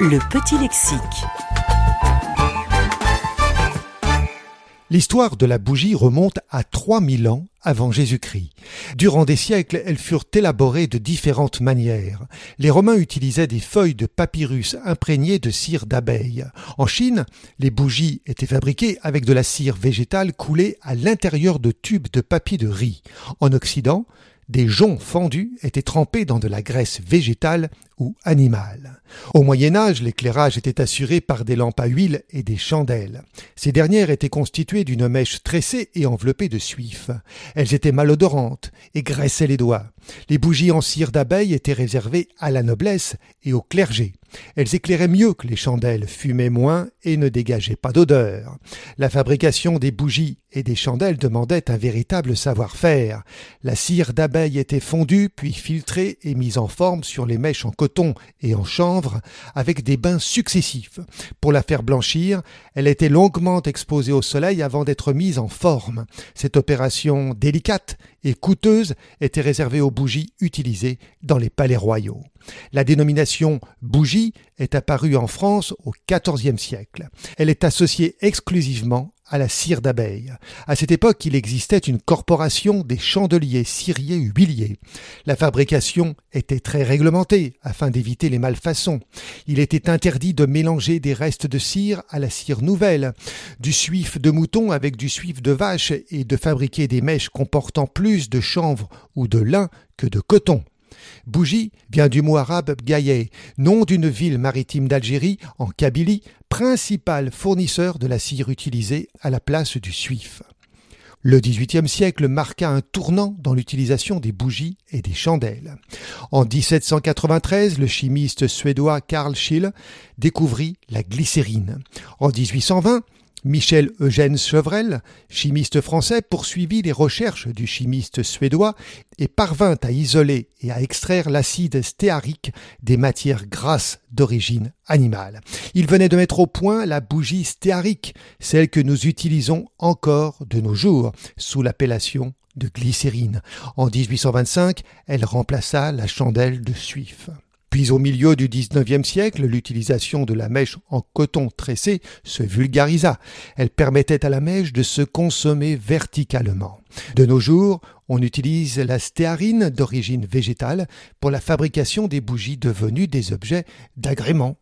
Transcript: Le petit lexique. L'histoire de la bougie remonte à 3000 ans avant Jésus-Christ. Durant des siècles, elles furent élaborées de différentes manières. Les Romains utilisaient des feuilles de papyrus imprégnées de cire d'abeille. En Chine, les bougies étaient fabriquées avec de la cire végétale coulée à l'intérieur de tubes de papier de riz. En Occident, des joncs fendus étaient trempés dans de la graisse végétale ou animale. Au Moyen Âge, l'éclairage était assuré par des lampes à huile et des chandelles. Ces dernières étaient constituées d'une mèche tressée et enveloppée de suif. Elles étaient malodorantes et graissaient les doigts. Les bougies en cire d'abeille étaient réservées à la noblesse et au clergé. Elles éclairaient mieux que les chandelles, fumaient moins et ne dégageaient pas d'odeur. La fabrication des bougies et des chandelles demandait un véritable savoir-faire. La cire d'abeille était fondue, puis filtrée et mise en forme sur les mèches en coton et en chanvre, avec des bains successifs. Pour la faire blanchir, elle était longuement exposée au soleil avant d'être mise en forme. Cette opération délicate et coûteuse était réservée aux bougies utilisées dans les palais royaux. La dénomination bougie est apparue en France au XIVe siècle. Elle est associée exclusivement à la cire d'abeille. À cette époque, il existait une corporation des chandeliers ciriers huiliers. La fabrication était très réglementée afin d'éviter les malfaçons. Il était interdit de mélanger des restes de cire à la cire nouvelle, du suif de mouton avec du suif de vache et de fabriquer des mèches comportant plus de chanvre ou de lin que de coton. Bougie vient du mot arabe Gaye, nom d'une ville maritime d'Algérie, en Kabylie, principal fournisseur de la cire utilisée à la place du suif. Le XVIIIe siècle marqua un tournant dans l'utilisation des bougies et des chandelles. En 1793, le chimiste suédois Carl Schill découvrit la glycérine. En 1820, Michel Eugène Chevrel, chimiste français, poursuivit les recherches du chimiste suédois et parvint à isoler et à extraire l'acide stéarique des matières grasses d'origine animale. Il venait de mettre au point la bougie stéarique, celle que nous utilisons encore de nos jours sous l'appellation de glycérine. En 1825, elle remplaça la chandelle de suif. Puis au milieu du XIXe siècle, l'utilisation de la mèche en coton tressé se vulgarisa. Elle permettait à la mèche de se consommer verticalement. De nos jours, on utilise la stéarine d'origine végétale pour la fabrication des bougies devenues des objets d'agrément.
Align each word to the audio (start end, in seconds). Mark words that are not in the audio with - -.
Le 0.00 0.18
petit 0.28 0.58
lexique. 0.58 0.98
L'histoire 4.90 5.36
de 5.36 5.46
la 5.46 5.58
bougie 5.58 5.94
remonte 5.94 6.40
à 6.50 6.64
3000 6.64 7.28
ans 7.28 7.46
avant 7.62 7.92
Jésus-Christ. 7.92 8.50
Durant 8.96 9.24
des 9.24 9.36
siècles, 9.36 9.80
elles 9.86 9.98
furent 9.98 10.24
élaborées 10.32 10.88
de 10.88 10.98
différentes 10.98 11.60
manières. 11.60 12.26
Les 12.58 12.70
Romains 12.70 12.96
utilisaient 12.96 13.46
des 13.46 13.60
feuilles 13.60 13.94
de 13.94 14.06
papyrus 14.06 14.76
imprégnées 14.84 15.38
de 15.38 15.50
cire 15.50 15.86
d'abeille. 15.86 16.44
En 16.76 16.86
Chine, 16.86 17.24
les 17.60 17.70
bougies 17.70 18.20
étaient 18.26 18.46
fabriquées 18.46 18.98
avec 19.02 19.24
de 19.24 19.32
la 19.32 19.44
cire 19.44 19.76
végétale 19.76 20.32
coulée 20.32 20.76
à 20.82 20.96
l'intérieur 20.96 21.60
de 21.60 21.70
tubes 21.70 22.08
de 22.12 22.20
papier 22.20 22.58
de 22.58 22.68
riz. 22.68 23.02
En 23.38 23.52
Occident, 23.52 24.06
des 24.48 24.68
joncs 24.68 25.00
fendus 25.00 25.52
étaient 25.62 25.82
trempés 25.82 26.24
dans 26.24 26.38
de 26.38 26.48
la 26.48 26.62
graisse 26.62 27.00
végétale 27.00 27.70
ou 27.98 28.14
animale. 28.24 29.00
Au 29.34 29.42
Moyen 29.42 29.76
Âge, 29.76 30.02
l'éclairage 30.02 30.58
était 30.58 30.80
assuré 30.80 31.20
par 31.20 31.44
des 31.44 31.56
lampes 31.56 31.80
à 31.80 31.86
huile 31.86 32.22
et 32.30 32.42
des 32.42 32.56
chandelles. 32.56 33.22
Ces 33.56 33.72
dernières 33.72 34.10
étaient 34.10 34.28
constituées 34.28 34.84
d'une 34.84 35.08
mèche 35.08 35.42
tressée 35.42 35.90
et 35.94 36.06
enveloppée 36.06 36.48
de 36.48 36.58
suif. 36.58 37.10
Elles 37.54 37.74
étaient 37.74 37.92
malodorantes 37.92 38.72
et 38.94 39.02
graissaient 39.02 39.46
les 39.46 39.56
doigts. 39.56 39.86
Les 40.28 40.38
bougies 40.38 40.70
en 40.70 40.80
cire 40.80 41.12
d'abeille 41.12 41.54
étaient 41.54 41.72
réservées 41.72 42.28
à 42.38 42.50
la 42.50 42.62
noblesse 42.62 43.16
et 43.42 43.52
au 43.52 43.62
clergé. 43.62 44.14
Elles 44.56 44.74
éclairaient 44.74 45.08
mieux 45.08 45.32
que 45.32 45.46
les 45.46 45.56
chandelles, 45.56 46.08
fumaient 46.08 46.50
moins 46.50 46.88
et 47.04 47.16
ne 47.16 47.28
dégageaient 47.28 47.76
pas 47.76 47.92
d'odeur. 47.92 48.58
La 48.98 49.08
fabrication 49.08 49.78
des 49.78 49.92
bougies 49.92 50.38
et 50.52 50.62
des 50.62 50.74
chandelles 50.74 51.18
demandait 51.18 51.70
un 51.70 51.76
véritable 51.76 52.36
savoir-faire. 52.36 53.22
La 53.62 53.74
cire 53.74 54.12
d'abeille 54.12 54.58
était 54.58 54.80
fondue, 54.80 55.28
puis 55.34 55.52
filtrée 55.52 56.18
et 56.22 56.34
mise 56.34 56.58
en 56.58 56.68
forme 56.68 57.04
sur 57.04 57.26
les 57.26 57.38
mèches 57.38 57.64
en 57.64 57.70
coton 57.84 58.14
et 58.40 58.54
en 58.54 58.64
chanvre, 58.64 59.20
avec 59.54 59.82
des 59.82 59.98
bains 59.98 60.18
successifs. 60.18 61.00
Pour 61.42 61.52
la 61.52 61.62
faire 61.62 61.82
blanchir, 61.82 62.40
elle 62.74 62.86
était 62.86 63.10
longuement 63.10 63.60
exposée 63.60 64.12
au 64.12 64.22
soleil 64.22 64.62
avant 64.62 64.84
d'être 64.84 65.12
mise 65.12 65.38
en 65.38 65.48
forme. 65.48 66.06
Cette 66.34 66.56
opération 66.56 67.34
délicate 67.34 67.98
et 68.22 68.32
coûteuse 68.32 68.94
était 69.20 69.42
réservée 69.42 69.82
aux 69.82 69.90
bougies 69.90 70.32
utilisées 70.40 70.98
dans 71.22 71.36
les 71.36 71.50
palais 71.50 71.76
royaux. 71.76 72.22
La 72.72 72.84
dénomination 72.84 73.60
bougie 73.82 74.32
est 74.56 74.74
apparue 74.74 75.16
en 75.16 75.26
France 75.26 75.74
au 75.84 75.92
XIVe 76.10 76.58
siècle. 76.58 77.08
Elle 77.36 77.50
est 77.50 77.64
associée 77.64 78.16
exclusivement 78.20 79.13
à 79.26 79.38
la 79.38 79.48
cire 79.48 79.80
d'abeille. 79.80 80.32
À 80.66 80.76
cette 80.76 80.92
époque, 80.92 81.24
il 81.24 81.34
existait 81.34 81.78
une 81.78 82.00
corporation 82.00 82.82
des 82.82 82.98
chandeliers 82.98 83.64
ciriers 83.64 84.16
huiliers. 84.16 84.76
La 85.26 85.36
fabrication 85.36 86.14
était 86.32 86.60
très 86.60 86.82
réglementée 86.82 87.54
afin 87.62 87.90
d'éviter 87.90 88.28
les 88.28 88.38
malfaçons. 88.38 89.00
Il 89.46 89.58
était 89.58 89.88
interdit 89.88 90.34
de 90.34 90.46
mélanger 90.46 91.00
des 91.00 91.14
restes 91.14 91.46
de 91.46 91.58
cire 91.58 92.02
à 92.10 92.18
la 92.18 92.30
cire 92.30 92.62
nouvelle, 92.62 93.14
du 93.60 93.72
suif 93.72 94.20
de 94.20 94.30
mouton 94.30 94.70
avec 94.70 94.96
du 94.96 95.08
suif 95.08 95.42
de 95.42 95.52
vache 95.52 95.92
et 96.10 96.24
de 96.24 96.36
fabriquer 96.36 96.88
des 96.88 97.00
mèches 97.00 97.28
comportant 97.28 97.86
plus 97.86 98.28
de 98.28 98.40
chanvre 98.40 98.88
ou 99.16 99.26
de 99.26 99.38
lin 99.38 99.68
que 99.96 100.06
de 100.06 100.20
coton. 100.20 100.62
Bougie 101.26 101.72
vient 101.90 102.08
du 102.08 102.22
mot 102.22 102.36
arabe 102.36 102.74
Gaye, 102.82 103.30
nom 103.58 103.84
d'une 103.84 104.08
ville 104.08 104.38
maritime 104.38 104.88
d'Algérie, 104.88 105.38
en 105.58 105.66
Kabylie, 105.66 106.22
principal 106.54 107.32
fournisseur 107.32 107.98
de 107.98 108.06
la 108.06 108.20
cire 108.20 108.48
utilisée 108.48 109.08
à 109.20 109.28
la 109.28 109.40
place 109.40 109.76
du 109.76 109.92
suif. 109.92 110.40
Le 111.20 111.40
XVIIIe 111.40 111.88
siècle 111.88 112.28
marqua 112.28 112.68
un 112.68 112.80
tournant 112.80 113.34
dans 113.40 113.54
l'utilisation 113.54 114.20
des 114.20 114.30
bougies 114.30 114.76
et 114.92 115.02
des 115.02 115.14
chandelles. 115.14 115.74
En 116.30 116.44
1793, 116.44 117.80
le 117.80 117.88
chimiste 117.88 118.46
suédois 118.46 119.00
Carl 119.00 119.34
Schill 119.34 119.72
découvrit 120.16 120.76
la 120.90 121.02
glycérine. 121.02 121.80
En 122.20 122.28
1820, 122.28 123.02
Michel 123.44 123.90
Eugène 124.00 124.38
Chevrel, 124.38 125.02
chimiste 125.28 125.82
français, 125.82 126.22
poursuivit 126.22 126.80
les 126.80 126.92
recherches 126.92 127.48
du 127.48 127.66
chimiste 127.66 128.22
suédois 128.22 128.74
et 129.18 129.28
parvint 129.28 129.76
à 129.82 129.90
isoler 129.90 130.48
et 130.62 130.70
à 130.70 130.80
extraire 130.80 131.28
l'acide 131.28 131.82
stéarique 131.82 132.52
des 132.82 132.96
matières 132.96 133.46
grasses 133.46 134.00
d'origine 134.10 134.72
animale. 134.86 135.42
Il 135.74 135.86
venait 135.86 136.08
de 136.08 136.16
mettre 136.16 136.38
au 136.38 136.46
point 136.46 136.86
la 136.86 137.00
bougie 137.00 137.44
stéarique, 137.44 138.14
celle 138.40 138.70
que 138.70 138.80
nous 138.80 139.06
utilisons 139.06 139.66
encore 139.78 140.38
de 140.48 140.60
nos 140.60 140.74
jours 140.74 141.12
sous 141.36 141.60
l'appellation 141.60 142.32
de 142.56 142.68
glycérine. 142.68 143.42
En 143.76 143.86
1825, 143.86 144.80
elle 145.06 145.24
remplaça 145.24 145.92
la 145.92 146.06
chandelle 146.06 146.62
de 146.62 146.72
suif. 146.72 147.28
Puis 147.74 147.90
au 147.90 147.98
milieu 147.98 148.36
du 148.36 148.46
XIXe 148.46 149.02
siècle, 149.02 149.44
l'utilisation 149.44 150.22
de 150.22 150.32
la 150.32 150.48
mèche 150.48 150.78
en 150.90 151.00
coton 151.00 151.48
tressé 151.48 152.02
se 152.22 152.44
vulgarisa. 152.44 153.18
Elle 153.56 153.68
permettait 153.68 154.24
à 154.24 154.28
la 154.28 154.38
mèche 154.38 154.72
de 154.72 154.84
se 154.84 155.02
consommer 155.02 155.74
verticalement. 155.74 156.78
De 157.16 157.26
nos 157.26 157.40
jours, 157.40 157.80
on 158.08 158.22
utilise 158.22 158.78
la 158.78 159.00
stéarine 159.00 159.70
d'origine 159.70 160.24
végétale 160.24 160.86
pour 161.18 161.32
la 161.32 161.40
fabrication 161.40 162.06
des 162.06 162.20
bougies 162.20 162.58
devenues 162.58 163.08
des 163.08 163.32
objets 163.32 163.64
d'agrément. 163.96 164.56